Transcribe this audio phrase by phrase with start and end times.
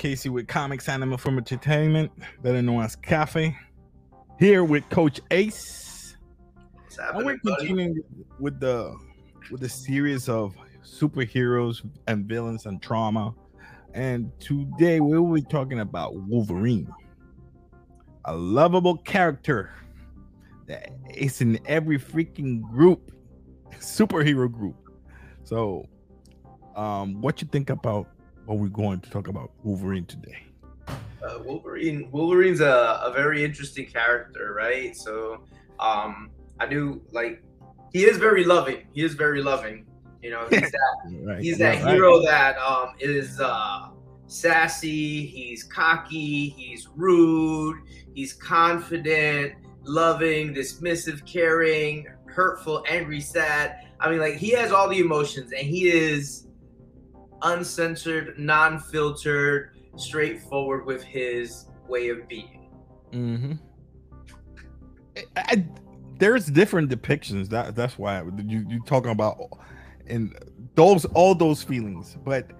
[0.00, 2.10] Casey with Comics Anime from Entertainment,
[2.42, 3.54] better known as Cafe.
[4.38, 6.16] Here with Coach Ace.
[6.98, 8.00] And we're continuing
[8.38, 8.96] with the
[9.50, 13.34] with the series of superheroes and villains and trauma.
[13.92, 16.90] And today we will be talking about Wolverine,
[18.24, 19.70] a lovable character
[20.66, 23.12] that is in every freaking group,
[23.72, 24.76] superhero group.
[25.44, 25.84] So,
[26.74, 28.08] um, what you think about
[28.50, 30.42] what we're going to talk about Wolverine today?
[30.88, 34.96] Uh, Wolverine Wolverine's a, a very interesting character, right?
[34.96, 35.44] So
[35.78, 37.44] um I do like
[37.92, 38.88] he is very loving.
[38.92, 39.86] He is very loving.
[40.20, 41.40] You know, he's that right.
[41.40, 43.90] he's that hero that um is uh
[44.26, 47.76] sassy, he's cocky, he's rude,
[48.14, 53.86] he's confident, loving, dismissive, caring, hurtful, angry, sad.
[54.00, 56.48] I mean, like he has all the emotions and he is
[57.42, 62.68] uncensored, non-filtered, straightforward with his way of being.
[63.12, 63.52] Mm-hmm.
[65.16, 65.66] I, I,
[66.18, 67.48] there's different depictions.
[67.48, 69.38] That that's why you you talking about
[70.06, 70.34] and
[70.74, 72.50] those all those feelings, but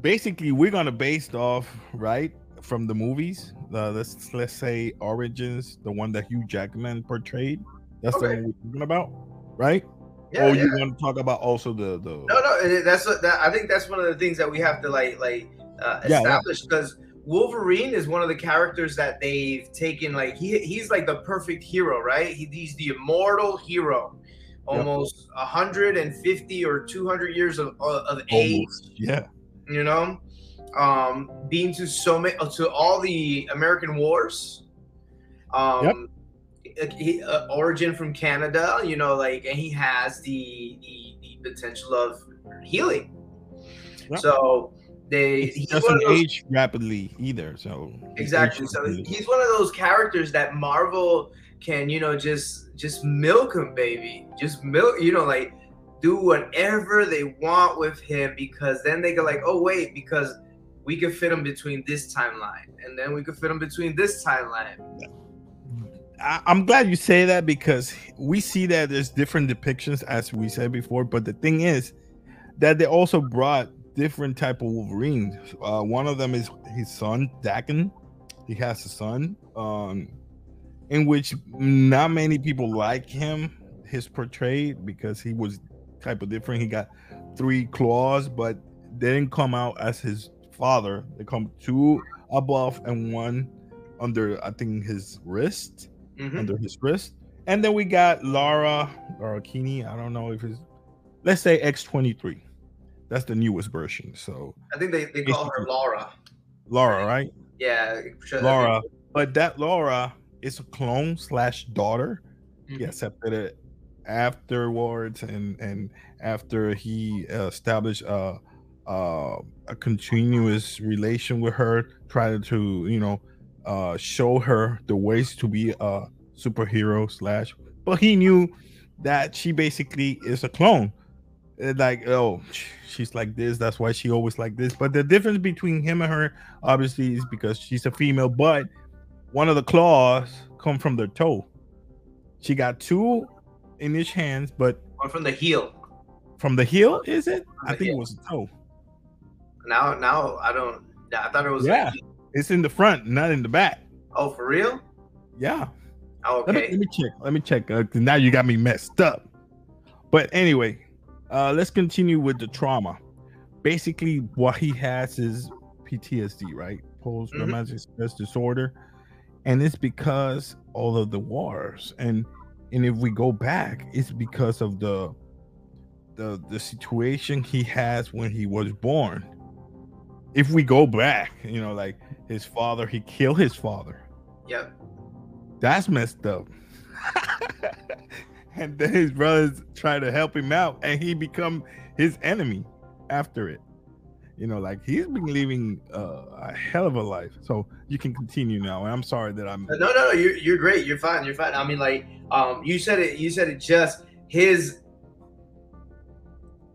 [0.00, 3.54] basically we're gonna base off right from the movies.
[3.72, 7.60] Uh, let's let's say Origins, the one that Hugh Jackman portrayed.
[8.02, 8.26] That's okay.
[8.26, 9.10] the one we're talking about,
[9.56, 9.84] right?
[10.32, 10.64] Yeah, or yeah.
[10.64, 13.68] you want to talk about also the the no no that's what that, I think
[13.68, 15.48] that's one of the things that we have to like like
[15.82, 20.58] uh, establish because yeah, Wolverine is one of the characters that they've taken like he
[20.60, 22.34] he's like the perfect hero right?
[22.34, 24.16] He, he's the immortal hero.
[24.66, 25.36] Almost yep.
[25.36, 29.26] 150 or 200 years of, uh, of age yeah.
[29.68, 30.20] you know?
[30.76, 34.62] Um being to so many to all the American wars
[35.52, 35.96] um yep
[36.96, 41.94] he, uh, origin from Canada, you know, like, and he has the the, the potential
[41.94, 42.20] of
[42.64, 43.16] healing.
[44.10, 44.20] Yep.
[44.20, 44.72] So
[45.08, 47.56] they he doesn't those, age rapidly either.
[47.56, 48.66] So exactly.
[48.66, 53.74] So he's one of those characters that Marvel can, you know, just just milk him,
[53.74, 54.26] baby.
[54.38, 55.52] Just milk, you know, like
[56.00, 60.34] do whatever they want with him because then they go like, oh wait, because
[60.84, 64.24] we could fit him between this timeline, and then we could fit him between this
[64.24, 64.78] timeline.
[64.98, 65.08] Yeah.
[66.20, 70.48] I, am glad you say that because we see that there's different depictions, as we
[70.48, 71.04] said before.
[71.04, 71.92] But the thing is
[72.58, 75.54] that they also brought different type of Wolverines.
[75.62, 77.90] Uh, one of them is his son, Daken.
[78.46, 80.08] He has a son, um,
[80.90, 83.56] in which not many people like him.
[83.86, 85.58] His portrayed because he was
[86.00, 86.60] type of different.
[86.60, 86.90] He got
[87.36, 88.58] three claws, but
[88.98, 91.04] they didn't come out as his father.
[91.16, 93.50] They come two above and one
[93.98, 95.89] under, I think, his wrist
[96.20, 96.38] mm-hmm.
[96.38, 97.14] under his wrist.
[97.46, 99.84] And then we got Laura or Kinney.
[99.84, 100.58] I don't know if it's
[101.24, 102.40] let's say X23.
[103.08, 104.14] That's the newest version.
[104.14, 106.12] So I think they, they call her Laura.
[106.68, 107.30] Laura, right?
[107.58, 108.80] Yeah, sure Laura.
[109.12, 112.22] But that Laura is a clone slash daughter.
[112.66, 112.78] Mm-hmm.
[112.78, 113.58] He accepted it
[114.06, 118.38] afterwards, and and after he established a
[118.86, 119.36] uh,
[119.66, 123.20] a continuous relation with her, tried to you know
[123.70, 127.54] uh, show her the ways to be a superhero slash.
[127.84, 128.48] But he knew
[128.98, 130.92] that she basically is a clone.
[131.56, 132.42] Like, oh,
[132.88, 133.58] she's like this.
[133.58, 134.74] That's why she always like this.
[134.74, 138.28] But the difference between him and her, obviously, is because she's a female.
[138.28, 138.66] But
[139.30, 141.46] one of the claws come from the toe.
[142.40, 143.24] She got two
[143.78, 145.74] in each hands, but one from the heel.
[146.38, 147.46] From the heel, is it?
[147.64, 147.94] I think heel.
[147.94, 148.48] it was a toe.
[149.66, 150.82] Now, now I don't.
[151.16, 151.66] I thought it was.
[151.66, 151.92] Yeah.
[152.34, 153.80] It's in the front, not in the back.
[154.14, 154.80] Oh, for real?
[155.38, 155.68] Yeah.
[156.24, 156.52] Oh, okay.
[156.52, 157.12] Let me, let me, check.
[157.20, 157.70] Let me check.
[157.70, 159.28] Uh, now you got me messed up.
[160.10, 160.78] But anyway,
[161.30, 162.98] uh, let's continue with the trauma.
[163.62, 165.50] Basically, what he has is
[165.84, 166.80] PTSD, right?
[167.02, 167.94] Post traumatic mm-hmm.
[167.94, 168.74] stress disorder,
[169.44, 171.94] and it's because all of the wars.
[171.98, 172.26] And
[172.72, 175.14] and if we go back, it's because of the
[176.16, 179.24] the the situation he has when he was born.
[180.34, 181.96] If we go back, you know, like
[182.30, 184.00] his father, he killed his father.
[184.46, 184.72] Yep.
[185.58, 186.46] That's messed up.
[188.54, 191.64] and then his brothers try to help him out, and he become
[191.96, 192.64] his enemy
[193.10, 193.60] after it.
[194.38, 197.32] You know, like he's been living uh, a hell of a life.
[197.40, 198.84] So you can continue now.
[198.84, 199.66] And I'm sorry that I'm.
[199.68, 200.12] No, no, no.
[200.12, 200.86] You're you're great.
[200.86, 201.24] You're fine.
[201.24, 201.52] You're fine.
[201.52, 203.18] I mean, like, um, you said it.
[203.18, 203.56] You said it.
[203.56, 204.78] Just his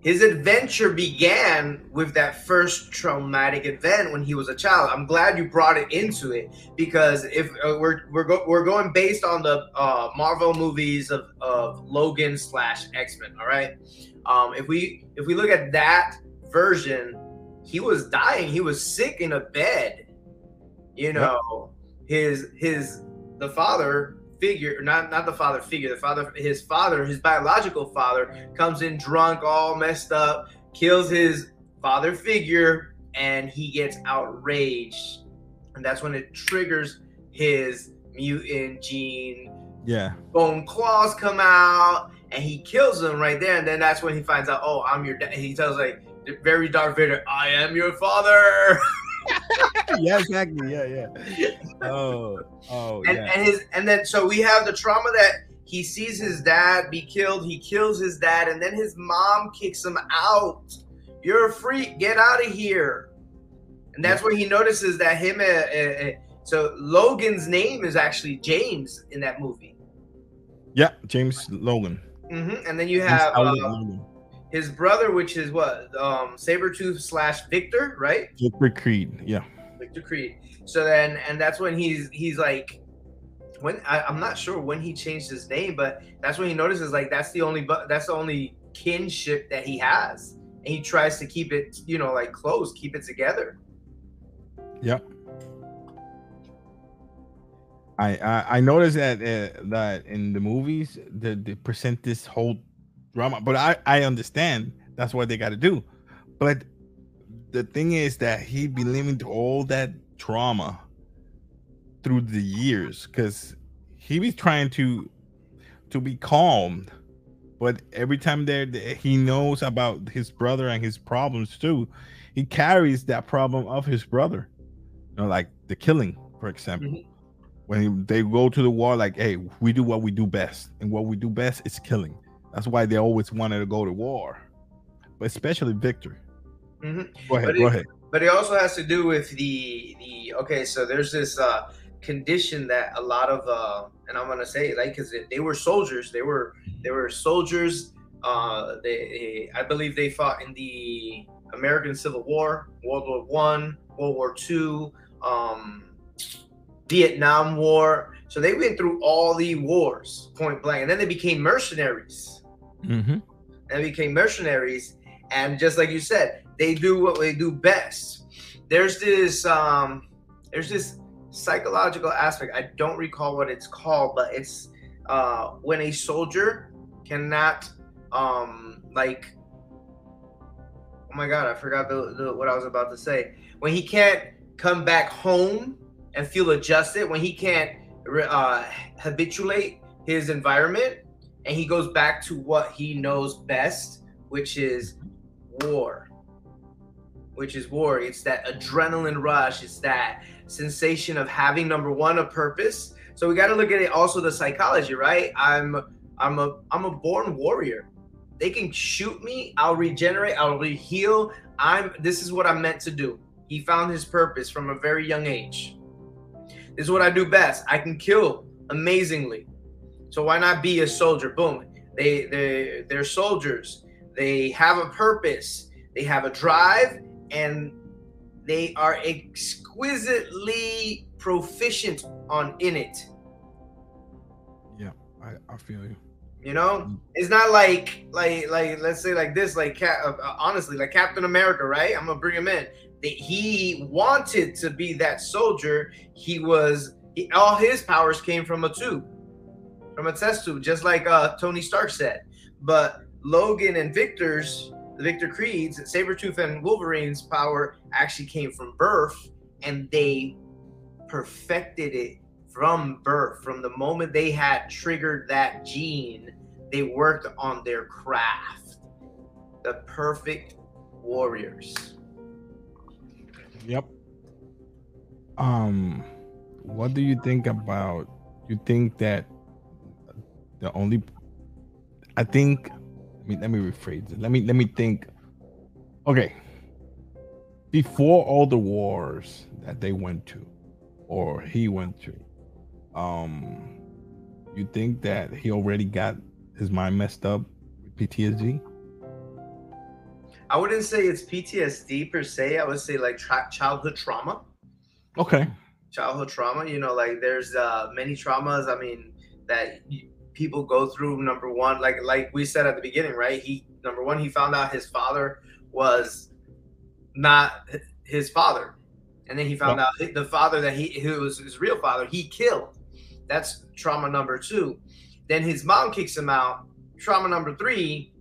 [0.05, 4.91] his adventure began with that first traumatic event when he was a child.
[4.93, 8.93] I'm glad you brought it into it because if uh, we're we're go, we're going
[8.93, 13.77] based on the uh, Marvel movies of, of Logan slash X Men, all right.
[14.27, 16.17] Um, if we if we look at that
[16.51, 17.19] version,
[17.65, 18.47] he was dying.
[18.47, 20.05] He was sick in a bed.
[20.95, 21.71] You know,
[22.07, 22.07] yep.
[22.07, 23.01] his his
[23.39, 28.49] the father figure, not not the father figure, the father, his father, his biological father,
[28.55, 31.51] comes in drunk, all messed up, kills his
[31.81, 35.25] father figure, and he gets outraged,
[35.75, 36.99] and that's when it triggers
[37.31, 39.51] his mutant gene.
[39.85, 44.15] Yeah, bone claws come out, and he kills him right there, and then that's when
[44.15, 45.33] he finds out, oh, I'm your dad.
[45.33, 46.01] He tells like
[46.43, 48.79] very Darth Vader, I am your father.
[49.99, 50.71] yeah, exactly.
[50.71, 51.49] Yeah, yeah.
[51.81, 52.39] Oh,
[52.69, 53.31] oh, and, yeah.
[53.33, 57.01] And his and then so we have the trauma that he sees his dad be
[57.01, 57.45] killed.
[57.45, 60.63] He kills his dad, and then his mom kicks him out.
[61.23, 61.97] You're a freak.
[61.99, 63.09] Get out of here.
[63.95, 64.27] And that's yeah.
[64.27, 65.39] when he notices that him.
[65.39, 66.11] Uh, uh, uh,
[66.43, 69.75] so Logan's name is actually James in that movie.
[70.73, 71.99] Yeah, James Logan.
[72.31, 72.67] Mm-hmm.
[72.67, 73.33] And then you have
[74.55, 78.29] his brother, which is what um Sabretooth slash Victor, right?
[78.39, 79.43] Victor Creed, yeah.
[79.77, 80.37] Victor Creed.
[80.63, 82.81] So then, and that's when he's he's like,
[83.59, 86.93] when I, am not sure when he changed his name, but that's when he notices
[86.93, 91.19] like that's the only but that's the only kinship that he has, and he tries
[91.19, 93.59] to keep it, you know, like close, keep it together.
[94.81, 95.05] Yep.
[97.99, 102.55] I I, I noticed that uh, that in the movies the they present this whole
[103.15, 103.41] drama.
[103.41, 105.83] But I I understand that's what they got to do.
[106.37, 106.63] But
[107.51, 110.79] the thing is that he be living through all that trauma
[112.03, 113.55] through the years because
[113.95, 115.09] he be trying to
[115.89, 116.91] to be calmed
[117.59, 121.87] but every time there he knows about his brother and his problems too
[122.35, 124.49] he carries that problem of his brother
[125.09, 127.09] you know like the killing for example mm-hmm.
[127.67, 130.71] when he, they go to the war like hey we do what we do best
[130.81, 132.15] and what we do best is killing
[132.55, 134.41] that's why they always wanted to go to war,
[135.19, 136.21] but especially Victor.
[136.81, 137.01] Mm-hmm.
[137.27, 137.47] Go ahead.
[137.47, 137.85] But go it, ahead.
[138.11, 140.63] But it also has to do with the the okay.
[140.63, 144.95] So there's this uh, condition that a lot of uh, and I'm gonna say like
[144.95, 146.13] because they were soldiers.
[146.13, 147.91] They were they were soldiers.
[148.23, 154.15] Uh, they I believe they fought in the American Civil War, World War One, World
[154.15, 155.83] War Two, um,
[156.87, 158.15] Vietnam War.
[158.29, 162.43] So they went through all the wars, point blank, and then they became mercenaries
[162.85, 163.17] mm-hmm.
[163.69, 164.97] and became mercenaries.
[165.31, 168.25] And just like you said, they do what they do best.
[168.69, 170.07] There's this um,
[170.51, 170.99] there's this
[171.31, 172.55] psychological aspect.
[172.55, 174.69] I don't recall what it's called, but it's
[175.07, 176.71] uh, when a soldier
[177.05, 177.69] cannot
[178.11, 179.35] um, like
[181.15, 183.35] oh my god, I forgot the, the, what I was about to say.
[183.59, 184.21] When he can't
[184.57, 185.77] come back home
[186.13, 187.71] and feel adjusted, when he can't
[188.27, 188.65] uh,
[188.99, 190.99] habituate his environment,
[191.45, 194.95] and he goes back to what he knows best, which is
[195.61, 196.09] war.
[197.35, 197.99] Which is war.
[197.99, 199.63] It's that adrenaline rush.
[199.63, 202.95] It's that sensation of having number one a purpose.
[203.13, 205.31] So we got to look at it also the psychology, right?
[205.35, 205.75] I'm
[206.17, 207.89] I'm a I'm a born warrior.
[208.39, 211.31] They can shoot me, I'll regenerate, I'll heal.
[211.59, 213.19] I'm this is what I'm meant to do.
[213.47, 215.77] He found his purpose from a very young age.
[216.75, 217.63] This is what I do best.
[217.69, 219.47] I can kill amazingly.
[220.15, 221.31] So why not be a soldier?
[221.31, 221.65] Boom.
[221.97, 223.83] They they they're soldiers.
[224.15, 225.69] They have a purpose.
[225.93, 227.73] They have a drive, and
[228.45, 232.97] they are exquisitely proficient on in it.
[234.79, 234.91] Yeah,
[235.21, 235.97] I, I feel you.
[236.41, 236.97] You know, mm.
[237.15, 241.25] it's not like like like let's say like this, like uh, uh, honestly, like Captain
[241.25, 241.93] America, right?
[241.93, 242.67] I'm gonna bring him in.
[243.01, 245.91] That He wanted to be that soldier.
[246.13, 249.05] He was he, all his powers came from a tube
[249.95, 252.21] from a test tube, just like uh, Tony Stark said.
[252.61, 259.29] But Logan and Victor's, Victor Creed's, Sabretooth and Wolverine's power actually came from birth,
[259.63, 260.37] and they
[261.07, 262.17] perfected it
[262.53, 263.43] from birth.
[263.43, 266.33] From the moment they had triggered that gene,
[266.71, 268.77] they worked on their craft.
[269.63, 270.55] The perfect
[271.01, 271.95] warriors.
[273.65, 273.85] Yep.
[275.37, 276.03] Um,
[276.61, 278.07] what do you think about?
[278.47, 279.25] You think that
[280.65, 281.03] the only
[282.17, 284.19] I think I mean let me rephrase it.
[284.19, 285.07] Let me let me think.
[286.07, 286.33] Okay.
[287.69, 290.45] Before all the wars that they went to
[291.07, 292.13] or he went to,
[292.99, 293.35] um
[294.55, 296.15] you think that he already got
[296.57, 297.41] his mind messed up
[297.83, 298.61] with PTSD?
[300.49, 302.57] I wouldn't say it's PTSD per se.
[302.57, 304.41] I would say like tra- childhood trauma.
[305.17, 305.47] Okay.
[305.91, 306.65] Childhood trauma.
[306.65, 308.65] You know, like there's uh, many traumas.
[308.73, 309.11] I mean,
[309.47, 309.81] that
[310.35, 314.03] people go through number one like like we said at the beginning right he number
[314.03, 315.39] one he found out his father
[315.71, 316.29] was
[317.15, 317.67] not
[318.03, 318.75] his father.
[319.27, 322.27] And then he found out the father that he who was his real father, he
[322.27, 322.77] killed.
[323.27, 324.79] That's trauma number two.
[325.27, 326.67] Then his mom kicks him out.
[326.97, 328.13] Trauma number three.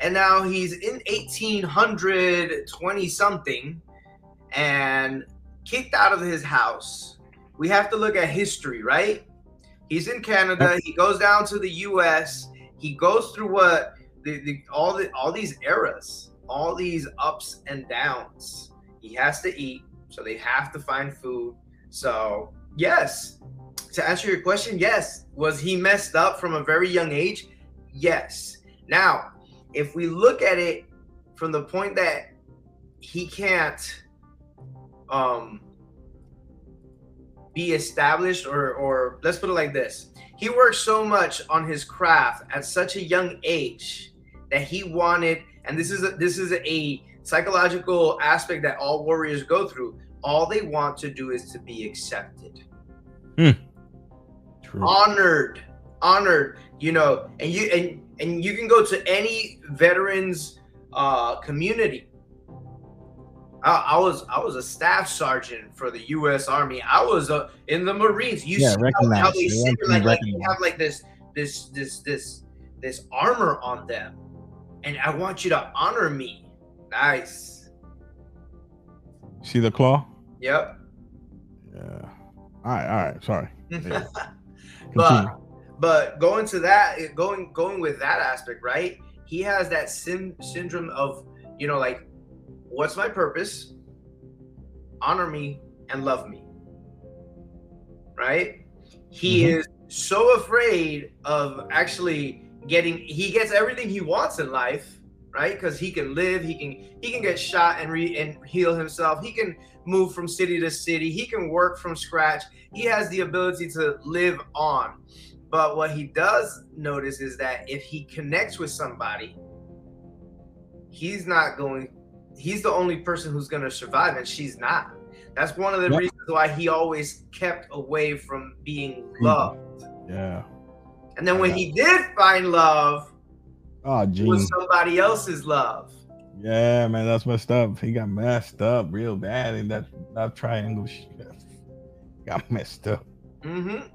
[0.00, 3.80] And now he's in 1820 something
[4.52, 5.24] and
[5.64, 7.18] kicked out of his house.
[7.56, 9.24] We have to look at history, right?
[9.90, 10.78] He's in Canada.
[10.84, 12.48] He goes down to the U.S.
[12.78, 17.88] He goes through what the, the, all the all these eras, all these ups and
[17.88, 18.70] downs.
[19.00, 21.56] He has to eat, so they have to find food.
[21.90, 23.40] So yes,
[23.92, 25.26] to answer your question, yes.
[25.34, 27.48] Was he messed up from a very young age?
[27.92, 28.58] Yes.
[28.86, 29.32] Now,
[29.74, 30.84] if we look at it
[31.34, 32.30] from the point that
[33.00, 34.02] he can't
[35.08, 35.60] um
[37.54, 40.10] be established or or let's put it like this.
[40.36, 44.12] He worked so much on his craft at such a young age
[44.50, 49.42] that he wanted and this is a, this is a psychological aspect that all warriors
[49.42, 49.98] go through.
[50.22, 52.64] All they want to do is to be accepted.
[53.36, 53.50] Hmm.
[54.82, 55.62] honored.
[56.02, 60.58] Honored you know and you and and you can go to any veterans
[60.94, 62.08] uh community
[63.62, 66.48] I, I, was I was a staff sergeant for the U.S.
[66.48, 66.80] Army.
[66.82, 68.46] I was uh, in the Marines.
[68.46, 71.02] You yeah, see how, how they sit, like, like you have like this
[71.34, 72.44] this this this
[72.80, 74.16] this armor on them,
[74.84, 76.46] and I want you to honor me.
[76.90, 77.70] Nice.
[79.42, 80.06] See the claw?
[80.40, 80.78] Yep.
[81.74, 81.80] Yeah.
[81.82, 82.88] All right.
[82.88, 83.24] All right.
[83.24, 83.48] Sorry.
[84.92, 84.96] Yeah.
[84.96, 85.40] but
[85.78, 88.98] but going to that, going going with that aspect, right?
[89.24, 91.24] He has that sim- syndrome of
[91.60, 92.09] you know like
[92.70, 93.74] What's my purpose?
[95.02, 95.60] Honor me
[95.90, 96.42] and love me.
[98.16, 98.64] Right?
[99.10, 99.58] He mm-hmm.
[99.58, 105.00] is so afraid of actually getting he gets everything he wants in life,
[105.34, 105.54] right?
[105.54, 109.22] Because he can live, he can he can get shot and re and heal himself.
[109.22, 111.10] He can move from city to city.
[111.10, 112.44] He can work from scratch.
[112.72, 115.02] He has the ability to live on.
[115.50, 119.36] But what he does notice is that if he connects with somebody,
[120.90, 121.88] he's not going
[122.36, 124.92] he's the only person who's going to survive and she's not.
[125.34, 125.98] That's one of the yep.
[125.98, 129.24] reasons why he always kept away from being hmm.
[129.24, 129.84] loved.
[130.08, 130.42] Yeah.
[131.16, 133.12] And then when he did find love
[133.84, 134.26] oh geez.
[134.26, 135.92] was somebody else's love.
[136.40, 137.78] Yeah man that's messed up.
[137.78, 140.88] He got messed up real bad in that that triangle
[142.26, 143.04] got messed up.
[143.42, 143.86] Mm-hmm.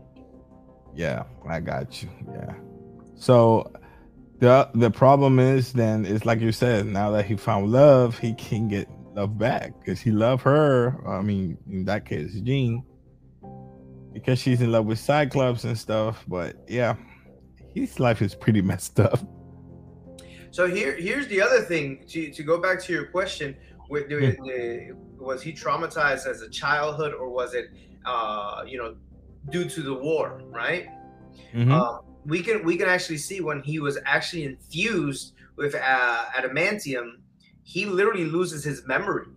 [0.95, 2.09] yeah i got you.
[2.31, 2.53] Yeah.
[3.15, 3.71] So
[4.39, 8.33] the the problem is then it's like you said now that he found love he
[8.33, 12.83] can get love back because he loved her i mean in that case jean.
[14.13, 16.95] Because she's in love with cyclops and stuff but yeah
[17.75, 19.19] his life is pretty messed up.
[20.51, 23.55] So here here's the other thing to, to go back to your question
[23.89, 24.05] with,
[25.19, 27.65] was he traumatized as a childhood or was it
[28.05, 28.95] uh you know
[29.49, 30.87] due to the war right?
[31.53, 31.71] Mm-hmm.
[31.71, 37.17] um, we can we can actually see when he was actually infused with uh, adamantium,
[37.63, 39.27] he literally loses his memory.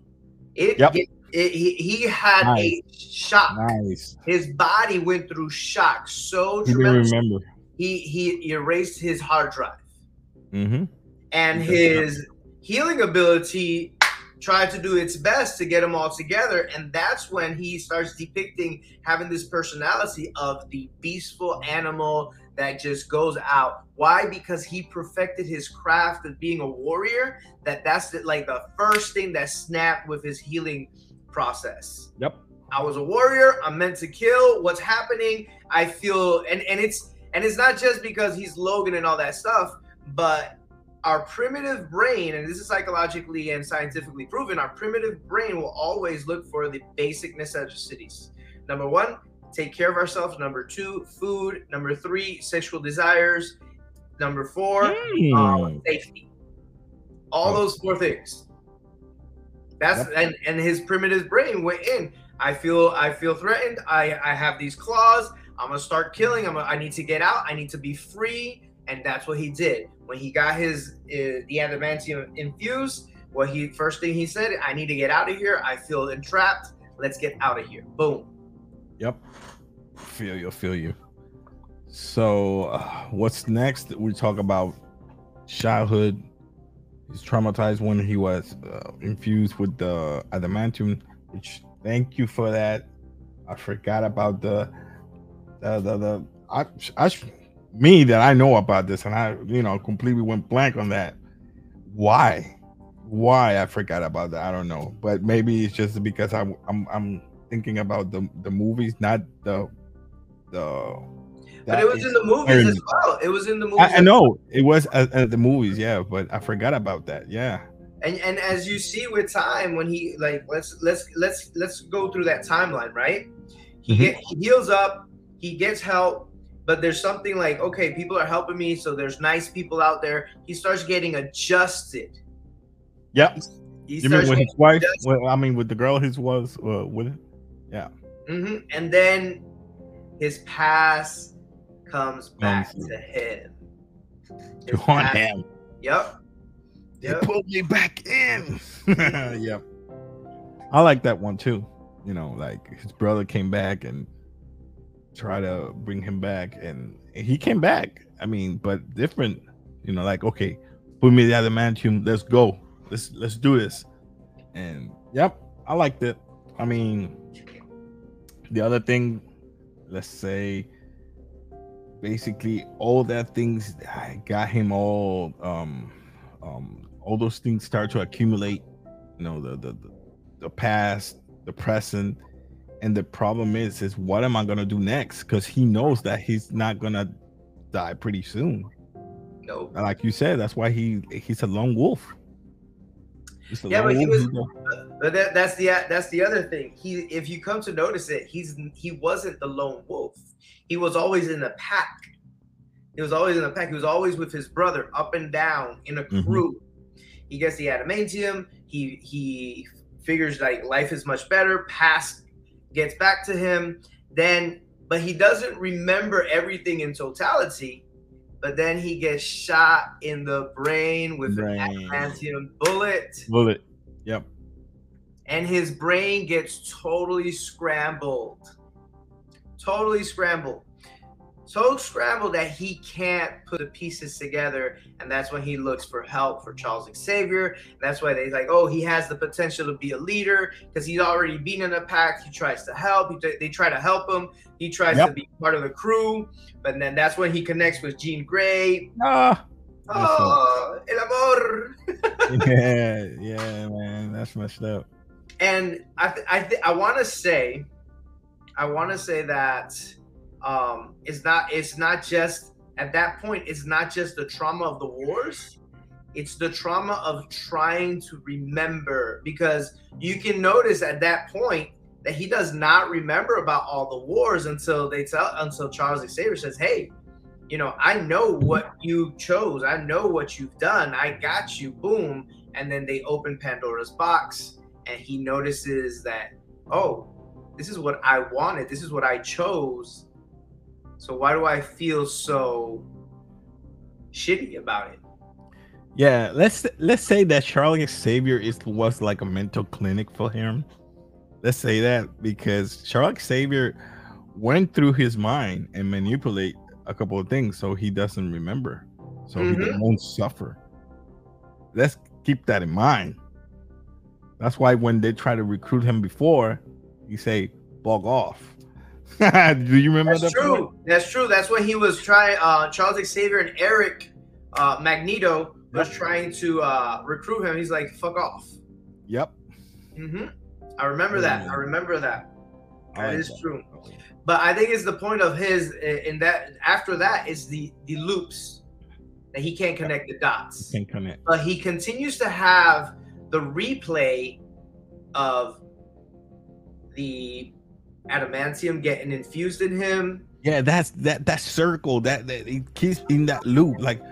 [0.55, 0.95] It, yep.
[0.95, 2.81] it, it he, he had nice.
[2.89, 3.57] a shock.
[3.57, 4.17] Nice.
[4.27, 7.13] His body went through shock so he tremendous.
[7.13, 7.45] remember.
[7.77, 9.79] He he erased his hard drive.
[10.53, 10.85] Mm-hmm.
[11.33, 12.27] And his
[12.61, 13.93] healing ability
[14.41, 16.69] tried to do its best to get them all together.
[16.75, 23.09] And that's when he starts depicting having this personality of the beastful animal that just
[23.09, 23.85] goes out.
[23.95, 24.27] Why?
[24.27, 27.39] Because he perfected his craft of being a warrior.
[27.65, 30.89] That that's the, like the first thing that snapped with his healing
[31.31, 32.13] process.
[32.19, 32.37] Yep.
[32.71, 33.63] I was a warrior.
[33.65, 34.63] I'm meant to kill.
[34.63, 35.47] What's happening?
[35.71, 39.35] I feel and and it's and it's not just because he's Logan and all that
[39.37, 39.77] stuff,
[40.15, 40.59] but
[41.05, 46.27] our primitive brain, and this is psychologically and scientifically proven, our primitive brain will always
[46.27, 48.33] look for the basic necessities.
[48.69, 49.19] Number one,
[49.53, 50.39] take care of ourselves.
[50.39, 51.65] Number two, food.
[51.71, 53.57] Number three, sexual desires.
[54.21, 55.37] Number four, mm.
[55.37, 56.29] um, safety.
[57.31, 58.47] All those four things.
[59.79, 62.13] That's and and his primitive brain went in.
[62.41, 63.79] I feel I feel threatened.
[63.87, 65.31] I I have these claws.
[65.59, 66.47] I'm gonna start killing.
[66.47, 66.55] I'm.
[66.55, 67.45] Gonna, I need to get out.
[67.47, 68.63] I need to be free.
[68.89, 73.11] And that's what he did when he got his uh, the adamantium infused.
[73.33, 75.61] What he first thing he said, I need to get out of here.
[75.65, 76.73] I feel entrapped.
[76.99, 77.83] Let's get out of here.
[77.83, 78.27] Boom.
[78.99, 79.17] Yep.
[79.97, 80.51] Feel you.
[80.51, 80.95] Feel you.
[81.89, 83.95] So, uh, what's next?
[83.97, 84.75] We talk about
[85.47, 86.23] childhood.
[87.11, 91.01] He's traumatized when he was uh, infused with the adamantium.
[91.29, 92.87] Which, thank you for that.
[93.49, 94.71] I forgot about the
[95.61, 97.11] the the, the I, I
[97.73, 101.15] me that I know about this, and I you know completely went blank on that.
[101.95, 102.59] Why?
[103.09, 104.43] why I forgot about that.
[104.43, 108.51] I don't know, but maybe it's just because I'm I'm I'm thinking about the the
[108.51, 109.69] movies, not the
[110.51, 110.97] the.
[111.67, 113.19] But it was in the movies as well.
[113.23, 113.93] It was in the movies.
[113.93, 117.31] I, I know it was at, at the movies, yeah, but I forgot about that.
[117.31, 117.61] Yeah.
[118.03, 122.11] And and as you see with time, when he like let's let's let's let's go
[122.11, 123.27] through that timeline, right?
[123.83, 124.03] He mm-hmm.
[124.03, 126.31] get he heals up, he gets help,
[126.65, 130.31] but there's something like okay, people are helping me, so there's nice people out there.
[130.47, 132.11] He starts getting adjusted.
[133.13, 133.35] Yep.
[133.87, 134.83] He, he you mean with his wife?
[135.05, 137.19] Well, I mean, with the girl he was uh, with.
[137.73, 137.89] Yeah.
[138.29, 138.57] Mm-hmm.
[138.71, 139.45] And then
[140.21, 141.37] his past
[141.85, 143.53] comes back to him.
[144.67, 145.45] His to haunt him.
[145.83, 146.17] Yep.
[147.01, 147.23] Yep.
[147.23, 148.61] pulled me back in.
[148.87, 149.63] yep.
[150.73, 151.65] I like that one too.
[152.05, 154.07] You know, like his brother came back and
[155.15, 158.07] tried to bring him back, and he came back.
[158.21, 159.43] I mean, but different.
[159.85, 160.59] You know, like okay,
[161.01, 162.07] put me the other adamantium.
[162.07, 162.59] Let's go.
[162.91, 163.85] Let's let's do this.
[164.55, 166.17] And yep, I liked it.
[166.59, 167.17] I mean,
[168.51, 169.21] the other thing,
[169.89, 170.69] let's say,
[172.01, 175.93] basically all that things I got him all um
[176.43, 178.63] um all those things start to accumulate
[179.19, 179.77] you know the the
[180.41, 182.19] the past the present.
[182.81, 185.25] And the problem is is what am i gonna do next?
[185.25, 187.11] Because he knows that he's not gonna
[187.73, 188.71] die pretty soon.
[189.43, 192.15] No like you said that's why he he's a lone wolf.
[193.65, 194.29] Yeah but he was
[195.01, 198.27] but that, that's the that's the other thing he if you come to notice it
[198.27, 200.17] he's he wasn't the lone wolf
[200.69, 201.99] he was always in a pack
[202.95, 205.81] he was always in a pack he was always with his brother up and down
[205.87, 206.23] in a mm-hmm.
[206.23, 206.65] crew mm-hmm
[207.29, 208.47] he gets the adamantium.
[208.67, 209.67] He he
[210.03, 211.65] figures like life is much better.
[211.69, 212.23] Past
[212.73, 213.83] gets back to him.
[214.11, 217.85] Then, but he doesn't remember everything in totality.
[218.41, 221.61] But then he gets shot in the brain with brain.
[221.61, 223.25] an adamantium bullet.
[223.29, 223.63] Bullet.
[224.05, 224.25] Yep.
[225.29, 228.57] And his brain gets totally scrambled.
[229.63, 230.63] Totally scrambled.
[231.45, 236.03] So scrambled that he can't put the pieces together and that's when he looks for
[236.03, 237.57] help for charles xavier.
[237.81, 241.01] That's why they like oh he has the potential to be a leader because he's
[241.01, 242.23] already been in a pack.
[242.23, 243.23] He tries to help.
[243.23, 244.29] They try to help him.
[244.59, 245.09] He tries yep.
[245.09, 246.29] to be part of the crew
[246.63, 248.91] but then that's when he connects with jean grey.
[249.03, 249.47] Ah,
[249.89, 251.77] oh el amor.
[252.47, 254.87] Yeah yeah man that's messed up
[255.41, 257.65] and i th- i th- i want to say
[258.57, 259.75] i want to say that
[260.41, 264.79] um, it's not it's not just at that point it's not just the trauma of
[264.79, 265.59] the wars
[266.15, 271.71] it's the trauma of trying to remember because you can notice at that point
[272.05, 276.37] that he does not remember about all the wars until they tell until Charles Xavier
[276.37, 276.91] says, "Hey,
[277.49, 279.63] you know, I know what you chose.
[279.63, 280.95] I know what you've done.
[280.95, 286.33] I got you." Boom, and then they open Pandora's box, and he notices that,
[286.71, 287.09] "Oh,
[287.57, 288.69] this is what I wanted.
[288.69, 290.07] This is what I chose."
[290.97, 292.85] So why do I feel so
[294.11, 294.99] shitty about it?
[295.97, 300.65] Yeah, let's let's say that Charles Xavier is was like a mental clinic for him.
[301.43, 303.77] Let's say that because Charles Xavier
[304.37, 306.55] went through his mind and manipulate
[306.87, 308.87] a couple of things so he doesn't remember,
[309.27, 309.63] so mm-hmm.
[309.63, 310.59] he won't suffer.
[311.75, 313.17] Let's keep that in mind.
[314.39, 316.61] That's why when they try to recruit him before,
[317.09, 317.51] he say
[317.83, 318.57] bog off
[319.19, 320.41] Do you remember That's that?
[320.41, 320.69] True.
[320.69, 320.87] Point?
[320.87, 321.27] That's true.
[321.27, 322.37] That's when he was trying.
[322.41, 324.13] Uh, Charles Xavier and Eric
[324.53, 325.97] uh, Magneto was yep.
[325.97, 327.57] trying to uh, recruit him.
[327.57, 328.47] He's like, "Fuck off."
[329.09, 329.33] Yep.
[329.99, 330.27] Mm-hmm.
[330.79, 331.49] I remember that.
[331.49, 332.31] I remember that.
[332.95, 333.65] That is true.
[334.25, 337.97] But I think it's the point of his in that after that is the the
[337.97, 338.63] loops
[339.33, 340.71] that he can't connect the dots.
[340.71, 341.25] He Can't connect.
[341.25, 342.95] But he continues to have
[343.31, 344.41] the replay
[345.15, 345.61] of
[346.95, 347.53] the
[348.11, 350.27] adamantium getting infused in him.
[350.43, 353.77] Yeah, that's that that circle that that he keeps in that loop.
[353.79, 354.03] Like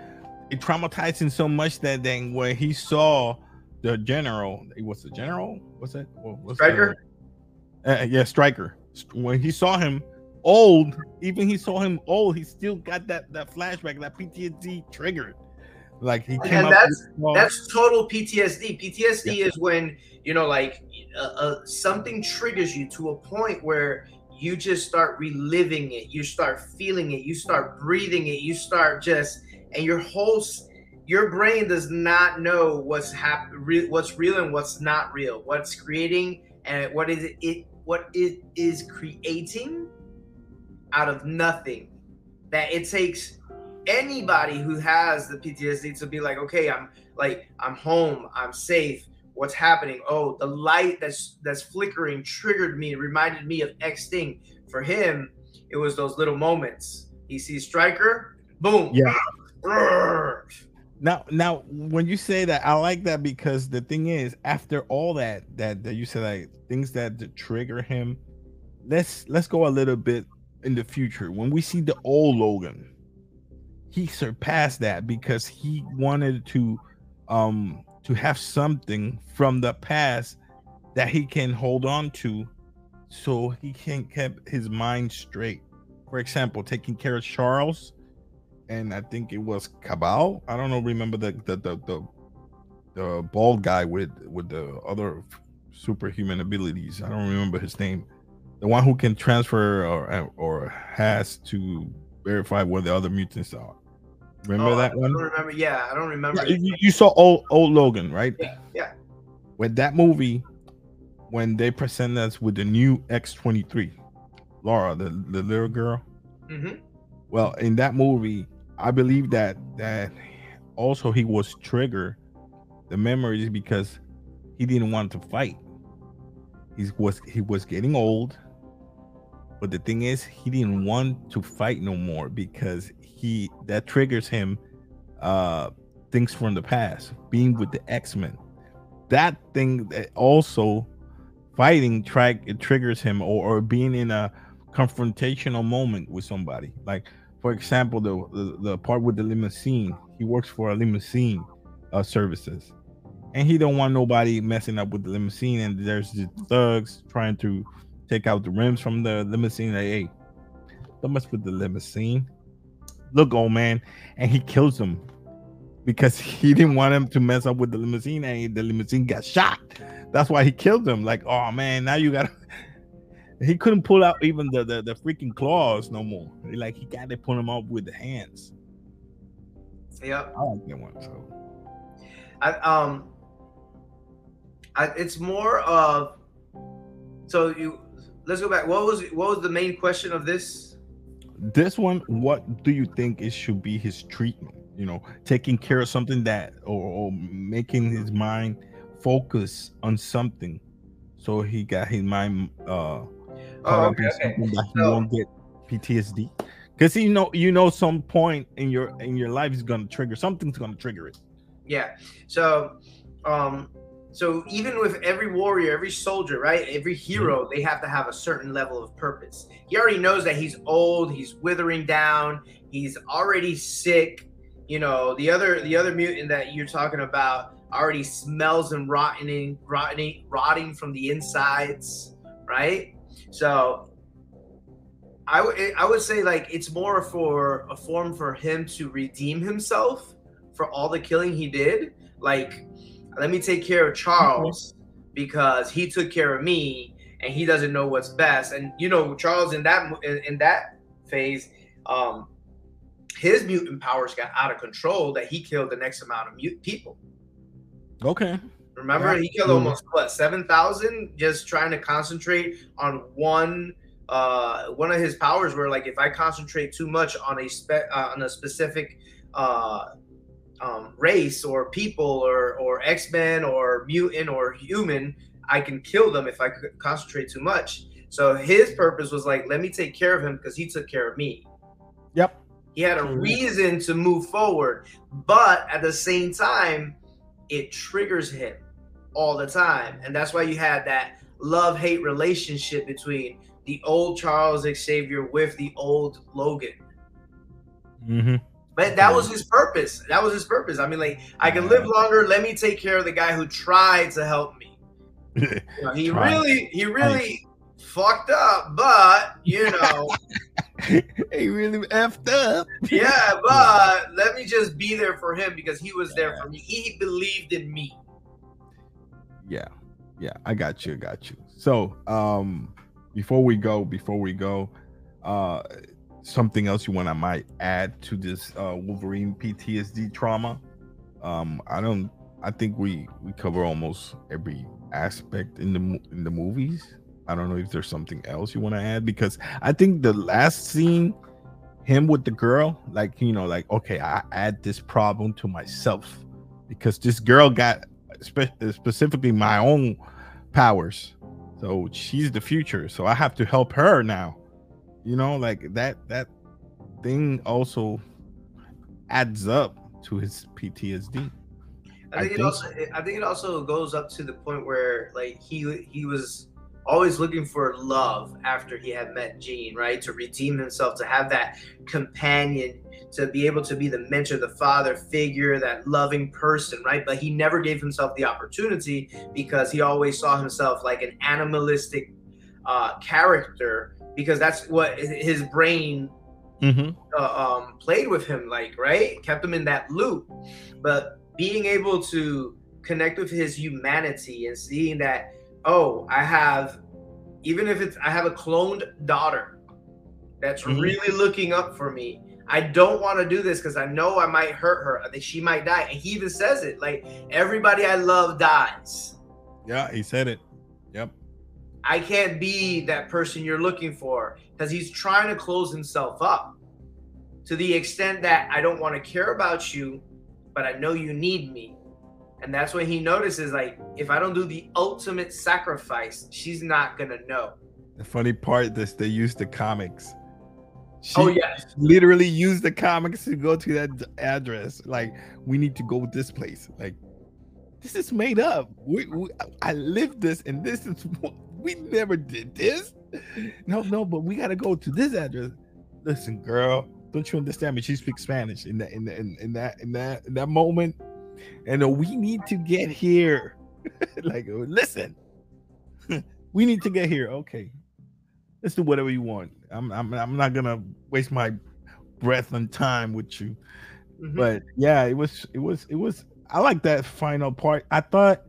[0.49, 3.35] it traumatized him so much that then when he saw
[3.81, 5.59] the general, it was the general.
[5.79, 6.07] What's that?
[6.15, 6.95] What's Stryker.
[7.85, 8.75] Uh, yeah, Stryker.
[9.13, 10.03] When he saw him
[10.43, 15.35] old, even he saw him old, he still got that that flashback, that PTSD triggered.
[15.99, 18.79] Like he came and that's that's total PTSD.
[18.79, 19.45] PTSD yeah.
[19.45, 20.83] is when you know, like
[21.17, 24.07] uh, uh, something triggers you to a point where
[24.37, 29.01] you just start reliving it, you start feeling it, you start breathing it, you start
[29.01, 29.39] just,
[29.71, 30.43] and your whole
[31.05, 35.73] your brain does not know what's hap- re- what's real and what's not real, what's
[35.73, 39.87] creating and what is it, it what it is creating
[40.91, 41.89] out of nothing.
[42.49, 43.39] That it takes
[43.87, 49.05] anybody who has the PTSD to be like, okay, I'm like I'm home, I'm safe.
[49.33, 50.01] What's happening?
[50.07, 54.41] Oh, the light that's that's flickering triggered me, reminded me of X thing.
[54.69, 55.31] For him,
[55.69, 57.07] it was those little moments.
[57.27, 58.91] He sees Stryker, boom.
[58.93, 59.13] Yeah.
[60.99, 65.13] Now, now, when you say that, I like that because the thing is, after all
[65.15, 68.17] that, that that you said, like things that trigger him,
[68.87, 70.25] let's let's go a little bit
[70.63, 71.31] in the future.
[71.31, 72.89] When we see the old Logan,
[73.97, 76.79] he surpassed that because he wanted to,
[77.29, 80.37] um, to have something from the past
[80.93, 82.47] that he can hold on to,
[83.09, 85.63] so he can keep his mind straight.
[86.11, 87.93] For example, taking care of Charles
[88.69, 90.43] and I think it was Cabal.
[90.47, 90.79] I don't know.
[90.79, 92.07] Remember the the the the,
[92.93, 95.23] the bald guy with with the other
[95.71, 97.01] superhuman abilities.
[97.01, 98.05] I don't remember his name.
[98.59, 101.91] The one who can transfer or or has to
[102.23, 103.73] verify where the other mutants are.
[104.47, 105.11] Remember oh, that I one?
[105.11, 105.51] I don't remember.
[105.51, 106.45] Yeah, I don't remember.
[106.45, 108.33] Yeah, you, you, saw old old Logan, right?
[108.39, 108.91] Yeah, yeah.
[109.57, 110.43] With that movie,
[111.29, 113.91] when they present us with the new X twenty three,
[114.63, 116.01] Laura, the the little girl.
[116.49, 116.75] Mm-hmm.
[117.29, 120.11] Well, in that movie, I believe that that
[120.77, 122.15] also he was triggered
[122.89, 123.99] the memories because
[124.57, 125.57] he didn't want to fight.
[126.77, 128.37] He was he was getting old,
[129.59, 134.27] but the thing is he didn't want to fight no more because he that triggers
[134.27, 134.57] him
[135.21, 135.69] uh
[136.11, 138.37] things from the past, being with the X-Men.
[139.09, 140.87] That thing that also
[141.55, 144.31] fighting track it triggers him or, or being in a
[144.71, 146.71] confrontational moment with somebody.
[146.85, 147.09] Like
[147.41, 151.43] for example, the, the, the part with the limousine, he works for a limousine
[151.93, 152.71] uh, services,
[153.33, 155.59] and he don't want nobody messing up with the limousine.
[155.61, 157.65] And there's the thugs trying to
[158.09, 159.73] take out the rims from the limousine.
[159.73, 160.09] Like, hey,
[161.01, 162.27] don't mess with the limousine.
[163.13, 163.81] Look, old man,
[164.17, 165.01] and he kills him
[165.85, 169.23] because he didn't want him to mess up with the limousine, and the limousine got
[169.23, 169.59] shot.
[170.11, 171.03] That's why he killed him.
[171.03, 172.31] Like, oh man, now you gotta
[173.41, 176.31] he couldn't pull out even the, the, the freaking claws no more.
[176.53, 178.53] Like he got to pull them up with the hands.
[180.03, 181.01] Yeah, I like that one.
[181.01, 181.33] So,
[182.41, 183.09] I um,
[184.75, 186.17] I, it's more of
[187.27, 187.79] so you.
[188.25, 188.67] Let's go back.
[188.67, 190.76] What was what was the main question of this?
[191.39, 194.55] This one, what do you think it should be his treatment?
[194.75, 198.57] You know, taking care of something that, or, or making his mind
[198.99, 200.59] focus on something,
[201.17, 203.09] so he got his mind uh oh,
[203.65, 204.35] okay, okay.
[204.37, 205.27] that he so, won't get
[205.67, 206.29] PTSD?
[206.75, 210.15] Because you know, you know, some point in your in your life is gonna trigger
[210.15, 211.19] something's gonna trigger it.
[211.65, 211.97] Yeah.
[212.27, 212.77] So,
[213.25, 213.69] um,
[214.11, 217.55] so even with every warrior, every soldier, right, every hero, mm-hmm.
[217.55, 219.47] they have to have a certain level of purpose.
[219.69, 222.41] He already knows that he's old, he's withering down,
[222.71, 224.29] he's already sick.
[224.67, 229.57] You know, the other the other mutant that you're talking about already smells and rotting,
[229.65, 232.15] rotting, rotting from the insides,
[232.45, 232.95] right?
[233.31, 233.89] So
[235.27, 240.15] I I would say like it's more for a form for him to redeem himself
[240.53, 241.93] for all the killing he did.
[242.19, 242.66] Like,
[243.19, 244.73] let me take care of Charles
[245.13, 248.53] because he took care of me and he doesn't know what's best.
[248.53, 250.77] And you know, Charles in that in, in that
[251.07, 251.49] phase,
[251.85, 252.27] um,
[253.17, 256.61] his mutant powers got out of control that he killed the next amount of mute
[256.61, 256.97] people.
[258.03, 258.39] Okay.
[258.75, 259.21] Remember, yeah.
[259.21, 263.73] he killed almost what seven thousand just trying to concentrate on one.
[264.07, 267.89] Uh, one of his powers were like if I concentrate too much on a spe-
[267.91, 268.99] uh, on a specific
[269.33, 269.89] uh,
[270.61, 275.15] um, race or people or or X Men or mutant or human,
[275.49, 277.85] I can kill them if I concentrate too much.
[278.09, 281.09] So his purpose was like, let me take care of him because he took care
[281.09, 281.45] of me.
[282.13, 282.39] Yep.
[282.75, 286.95] He had a reason to move forward, but at the same time,
[287.49, 288.55] it triggers him
[289.13, 289.99] all the time.
[290.03, 295.57] And that's why you had that love hate relationship between the old Charles Xavier with
[295.57, 296.73] the old Logan.
[298.07, 298.35] Mm-hmm.
[298.77, 300.01] But that was his purpose.
[300.07, 300.79] That was his purpose.
[300.79, 302.25] I mean, like, I can live longer.
[302.25, 304.77] Let me take care of the guy who tried to help me.
[305.35, 307.45] you know, he really, he really
[307.77, 310.07] fucked up, but you know,
[311.33, 312.67] he really effed up.
[312.89, 316.59] yeah, but let me just be there for him because he was there for me.
[316.59, 317.93] He believed in me
[319.47, 319.67] yeah
[320.19, 322.73] yeah i got you I got you so um
[323.13, 324.69] before we go before we go
[325.23, 325.63] uh
[326.27, 330.59] something else you want to might add to this uh wolverine ptsd trauma.
[331.23, 332.09] Um i don't
[332.43, 336.95] i think we we cover almost every aspect in the in the movies.
[337.27, 340.13] I don't know if there's something else you want to add because i think the
[340.13, 341.13] last scene
[341.87, 346.17] him with the girl, like you know, like okay, I add this problem to myself
[346.67, 347.85] because this girl got
[348.19, 349.95] spe- specifically my own
[350.51, 351.13] powers,
[351.61, 354.35] so she's the future, so I have to help her now.
[355.07, 356.27] You know, like that that
[357.01, 358.01] thing also
[359.09, 361.31] adds up to his PTSD.
[362.11, 365.13] I think, I it also I think it also goes up to the point where
[365.15, 366.49] like he he was
[366.85, 370.01] always looking for love after he had met Jean, right?
[370.01, 372.81] To redeem himself, to have that companion,
[373.13, 377.05] to be able to be the mentor, the father figure, that loving person, right?
[377.05, 382.11] But he never gave himself the opportunity because he always saw himself like an animalistic
[382.65, 386.09] uh, character because that's what his brain
[386.61, 386.89] mm-hmm.
[387.17, 389.23] uh, um, played with him, like, right?
[389.23, 390.29] Kept him in that loop.
[390.81, 395.33] But being able to connect with his humanity and seeing that
[395.65, 396.79] oh i have
[397.43, 399.59] even if it's i have a cloned daughter
[400.41, 400.79] that's mm-hmm.
[400.79, 404.25] really looking up for me i don't want to do this because i know i
[404.25, 407.95] might hurt her that she might die and he even says it like everybody i
[407.95, 409.17] love dies
[409.67, 410.39] yeah he said it
[410.93, 411.11] yep
[411.83, 416.55] i can't be that person you're looking for because he's trying to close himself up
[417.45, 420.01] to the extent that i don't want to care about you
[420.57, 421.75] but I know you need me.
[422.41, 426.97] And that's when he notices, like, if I don't do the ultimate sacrifice, she's not
[426.97, 427.53] gonna know.
[427.95, 430.15] The funny part is they use the comics.
[431.01, 434.81] She oh yes, literally use the comics to go to that address.
[434.87, 435.13] Like,
[435.45, 436.69] we need to go with this place.
[436.79, 436.95] Like,
[437.79, 438.71] this is made up.
[438.79, 439.29] We, we
[439.61, 441.05] I lived this, and this is
[441.57, 442.93] we never did this.
[443.65, 445.51] No, no, but we gotta go to this address.
[446.03, 447.81] Listen, girl, don't you understand me?
[447.81, 450.95] She speaks Spanish in that in, the, in, in that in that in that moment.
[451.65, 453.55] And uh, we need to get here.
[454.23, 455.15] like, listen,
[456.53, 457.27] we need to get here.
[457.29, 457.71] Okay,
[458.61, 459.51] let's do whatever you want.
[459.71, 461.53] I'm I'm I'm not gonna waste my
[462.19, 463.55] breath and time with you.
[464.21, 464.35] Mm-hmm.
[464.35, 466.25] But yeah, it was it was it was.
[466.49, 467.85] I like that final part.
[467.91, 468.43] I thought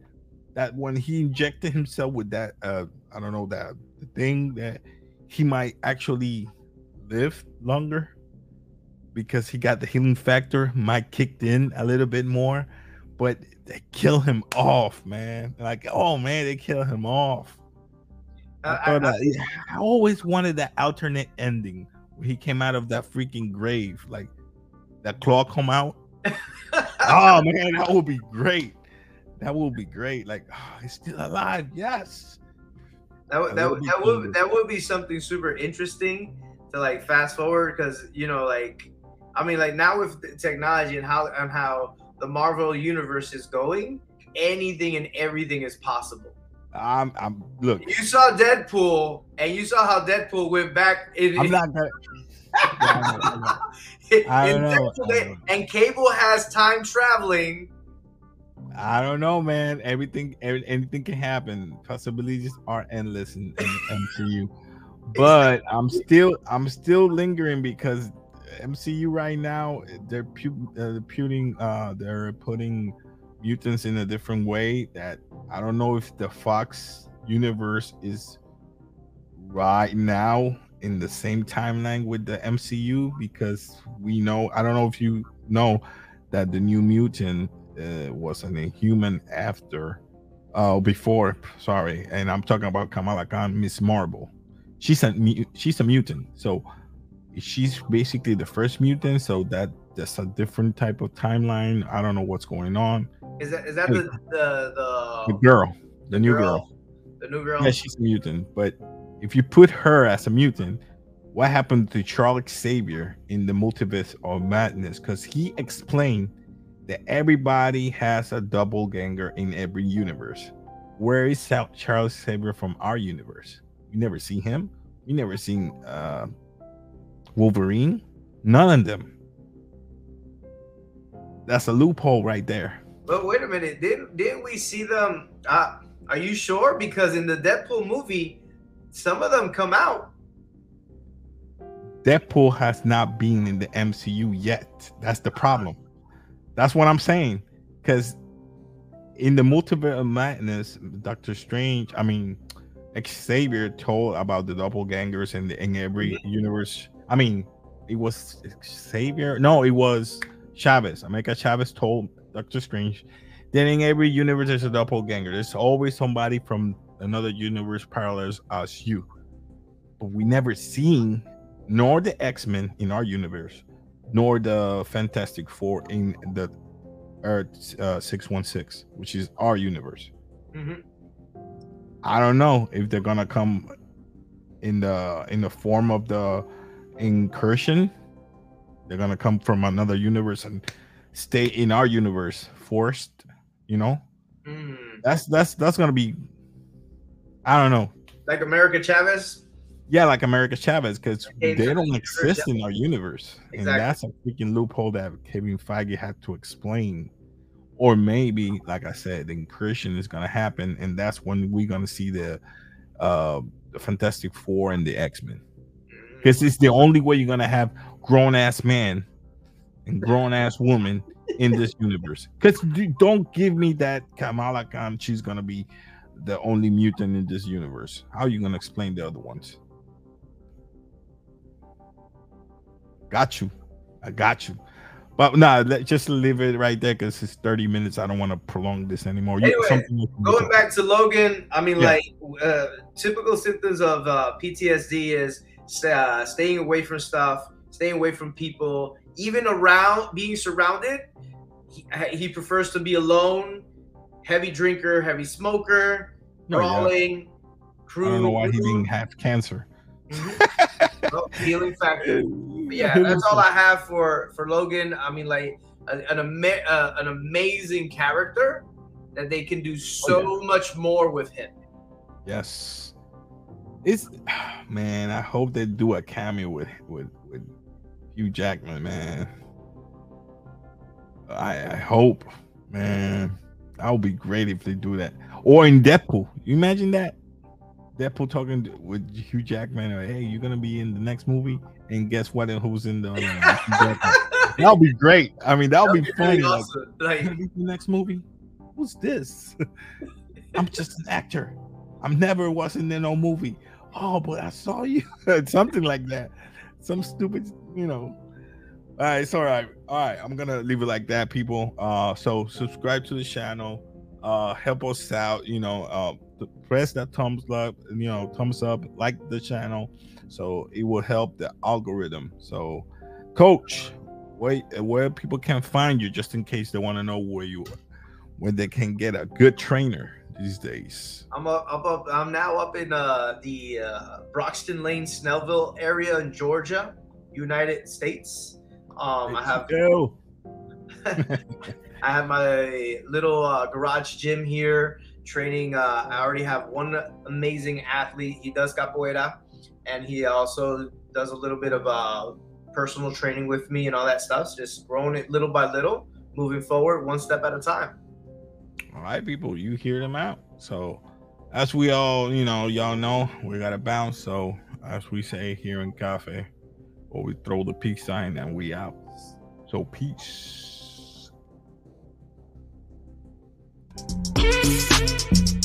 [0.54, 4.80] that when he injected himself with that, uh, I don't know that the thing that
[5.28, 6.48] he might actually
[7.08, 8.16] live longer
[9.14, 10.72] because he got the healing factor.
[10.74, 12.66] might kicked in a little bit more,
[13.16, 15.54] but they kill him off, man.
[15.58, 17.58] Like, oh man, they kill him off.
[18.64, 19.18] I, I, I,
[19.72, 24.28] I always wanted that alternate ending where he came out of that freaking grave, like
[25.02, 25.96] that claw come out.
[26.24, 28.74] oh man, that would be great.
[29.40, 30.26] That would be great.
[30.26, 31.68] Like, oh, he's still alive.
[31.74, 32.38] Yes.
[33.30, 36.40] That would that, would, that would that would be something super interesting
[36.72, 38.90] to like fast forward because you know like
[39.38, 44.00] I mean, like now with technology and how and how the Marvel universe is going,
[44.34, 46.32] anything and everything is possible.
[46.74, 47.80] I'm, I'm look.
[47.86, 51.12] You saw Deadpool, and you saw how Deadpool went back.
[51.14, 51.88] In, I'm not gonna.
[54.28, 55.36] I don't know.
[55.46, 57.70] And Cable has time traveling.
[58.78, 59.80] I don't know, man.
[59.82, 61.76] Everything, every, anything can happen.
[61.82, 64.48] Possibilities are endless in, in MCU.
[65.16, 68.12] But I'm still, I'm still lingering because
[68.60, 72.92] MCU right now they're pu- uh, putting uh, they're putting
[73.42, 75.18] mutants in a different way that
[75.50, 78.38] I don't know if the Fox universe is
[79.46, 84.86] right now in the same timeline with the MCU because we know I don't know
[84.86, 85.80] if you know
[86.30, 90.00] that the new mutant uh, was an inhuman human after
[90.54, 94.30] uh before sorry and I'm talking about Kamala Khan Miss Marvel
[94.78, 95.14] she's a
[95.54, 96.64] she's a mutant so
[97.40, 101.90] she's basically the first mutant, so that that's a different type of timeline.
[101.92, 103.08] I don't know what's going on.
[103.40, 105.74] Is that is that the the the, the girl,
[106.10, 106.58] the new girl.
[106.58, 106.70] girl.
[107.20, 107.64] the new girl?
[107.64, 108.46] Yeah, she's a mutant.
[108.54, 108.74] But
[109.20, 110.80] if you put her as a mutant,
[111.32, 114.98] what happened to Charles Xavier in the multiverse of madness?
[114.98, 116.30] Because he explained
[116.88, 120.50] that everybody has a double ganger in every universe.
[120.96, 123.60] Where is Charles Xavier from our universe?
[123.92, 124.70] You never see him.
[125.06, 126.26] We never seen uh,
[127.36, 128.02] Wolverine,
[128.42, 129.14] none of them.
[131.46, 132.82] That's a loophole right there.
[133.06, 135.28] But wait a minute, didn't didn't we see them?
[135.46, 136.78] Uh, are you sure?
[136.78, 138.42] Because in the Deadpool movie,
[138.90, 140.10] some of them come out.
[142.02, 144.90] Deadpool has not been in the MCU yet.
[145.00, 145.76] That's the problem.
[146.58, 147.42] That's what I'm saying.
[147.80, 148.16] Because
[149.16, 152.36] in the multiverse of madness, Doctor Strange, I mean,
[153.06, 156.28] Xavier told about the doppelgangers in, the, in every mm-hmm.
[156.28, 157.46] universe I mean,
[157.88, 159.38] it was Xavier.
[159.38, 160.20] No, it was
[160.54, 161.02] Chavez.
[161.02, 163.06] America Chavez told Doctor Strange
[163.52, 165.32] that in every universe there's a doppelganger.
[165.32, 169.06] There's always somebody from another universe parallels as you.
[169.98, 171.22] But we never seen
[171.66, 173.62] nor the X-Men in our universe,
[174.12, 176.50] nor the Fantastic Four in the
[177.22, 180.10] Earth uh, 616, which is our universe.
[180.54, 180.80] Mm-hmm.
[182.02, 183.70] I don't know if they're gonna come
[184.62, 186.44] in the in the form of the
[186.98, 187.90] incursion.
[188.86, 190.64] They're gonna come from another universe and
[191.12, 193.24] stay in our universe, forced.
[193.66, 194.00] You know,
[194.46, 194.76] mm.
[195.02, 196.14] that's that's that's gonna be.
[197.44, 197.92] I don't know.
[198.26, 199.44] Like America Chavez.
[199.90, 203.58] Yeah, like America Chavez, because they don't exist in our universe, exactly.
[203.58, 207.10] and that's a freaking loophole that Kevin Feige had to explain.
[207.80, 211.68] Or maybe like i said the incursion is going to happen and that's when we're
[211.68, 212.40] going to see the
[212.98, 215.40] uh the fantastic four and the x-men.
[216.16, 217.70] Because it's the only way you're going to have
[218.02, 219.06] grown-ass man
[219.86, 221.04] and grown-ass woman
[221.38, 222.26] in this universe.
[222.40, 222.60] Because
[222.98, 225.64] don't give me that kamala khan she's going to be
[226.24, 228.02] the only mutant in this universe.
[228.12, 229.58] How are you going to explain the other ones
[233.10, 233.50] got you
[234.02, 234.58] i got you
[235.18, 237.98] but nah, just leave it right there because it's 30 minutes.
[237.98, 239.40] I don't want to prolong this anymore.
[239.42, 239.84] Anyway,
[240.22, 241.86] going back to Logan, I mean, yeah.
[241.86, 245.42] like uh, typical symptoms of uh, PTSD is
[245.84, 251.00] uh, staying away from stuff, staying away from people, even around being surrounded.
[251.68, 253.64] He, he prefers to be alone.
[254.24, 256.14] Heavy drinker, heavy smoker,
[256.48, 257.22] brawling.
[257.22, 257.26] Yeah.
[257.86, 259.66] Crew, I don't know why he didn't have cancer.
[260.10, 261.06] Mm-hmm.
[261.12, 262.22] oh, healing factor.
[262.70, 264.94] yeah, that's all I have for for Logan.
[264.94, 268.64] I mean, like an an, ama- uh, an amazing character
[269.14, 270.46] that they can do so oh, yeah.
[270.46, 271.50] much more with him.
[272.26, 272.94] Yes,
[273.84, 274.08] it's
[274.68, 275.10] man.
[275.10, 277.42] I hope they do a cameo with with with
[278.14, 279.28] Hugh Jackman, man.
[281.28, 282.24] I I hope,
[282.70, 283.38] man.
[283.78, 285.14] That would be great if they do that.
[285.44, 286.28] Or in Deadpool.
[286.44, 287.14] You imagine that?
[287.98, 291.58] Deadpool talking with Hugh Jackman, or, hey, you're gonna be in the next movie,
[291.90, 292.48] and guess what?
[292.50, 293.08] And who's in the?
[294.60, 295.32] Uh, that'll be great.
[295.46, 296.42] I mean, that'll, that'll be, be funny.
[296.42, 296.94] Awesome.
[296.98, 298.20] Like, like the next movie,
[298.74, 299.54] who's this?
[300.54, 301.54] I'm just an actor.
[302.02, 303.56] I'm never wasn't in no movie.
[303.94, 305.02] Oh, but I saw you.
[305.46, 306.30] Something like that.
[306.80, 308.16] Some stupid, you know.
[308.98, 309.68] All right, it's all right.
[309.88, 311.74] All right, I'm gonna leave it like that, people.
[311.78, 313.84] Uh, so subscribe to the channel.
[314.22, 315.46] Uh, help us out.
[315.46, 316.14] You know, uh,
[316.46, 319.90] press that thumbs up, you know, thumbs up, like the channel,
[320.28, 322.32] so it will help the algorithm.
[322.38, 322.84] So,
[323.34, 323.92] coach,
[324.38, 327.62] wait, where people can find you, just in case they want to know where you,
[327.62, 327.78] are
[328.38, 331.26] where they can get a good trainer these days.
[331.32, 336.18] I'm up, up, up I'm now up in uh, the uh, Broxton Lane, Snellville area
[336.18, 336.94] in Georgia,
[337.32, 338.58] United States.
[338.96, 339.68] Um, I have.
[342.02, 345.74] I have my little uh, garage gym here training.
[345.74, 348.38] Uh, I already have one amazing athlete.
[348.42, 349.38] He does capoeira,
[349.86, 352.32] and he also does a little bit of uh,
[352.72, 354.48] personal training with me and all that stuff.
[354.48, 357.98] So just growing it little by little, moving forward, one step at a time.
[358.94, 360.40] All right, people, you hear them out.
[360.58, 361.00] So,
[361.52, 364.18] as we all, you know, y'all know, we got to bounce.
[364.18, 366.46] So, as we say here in Cafe,
[367.10, 368.96] or we throw the peace sign and we out.
[369.66, 370.67] So, peace.
[374.00, 375.57] Thank you.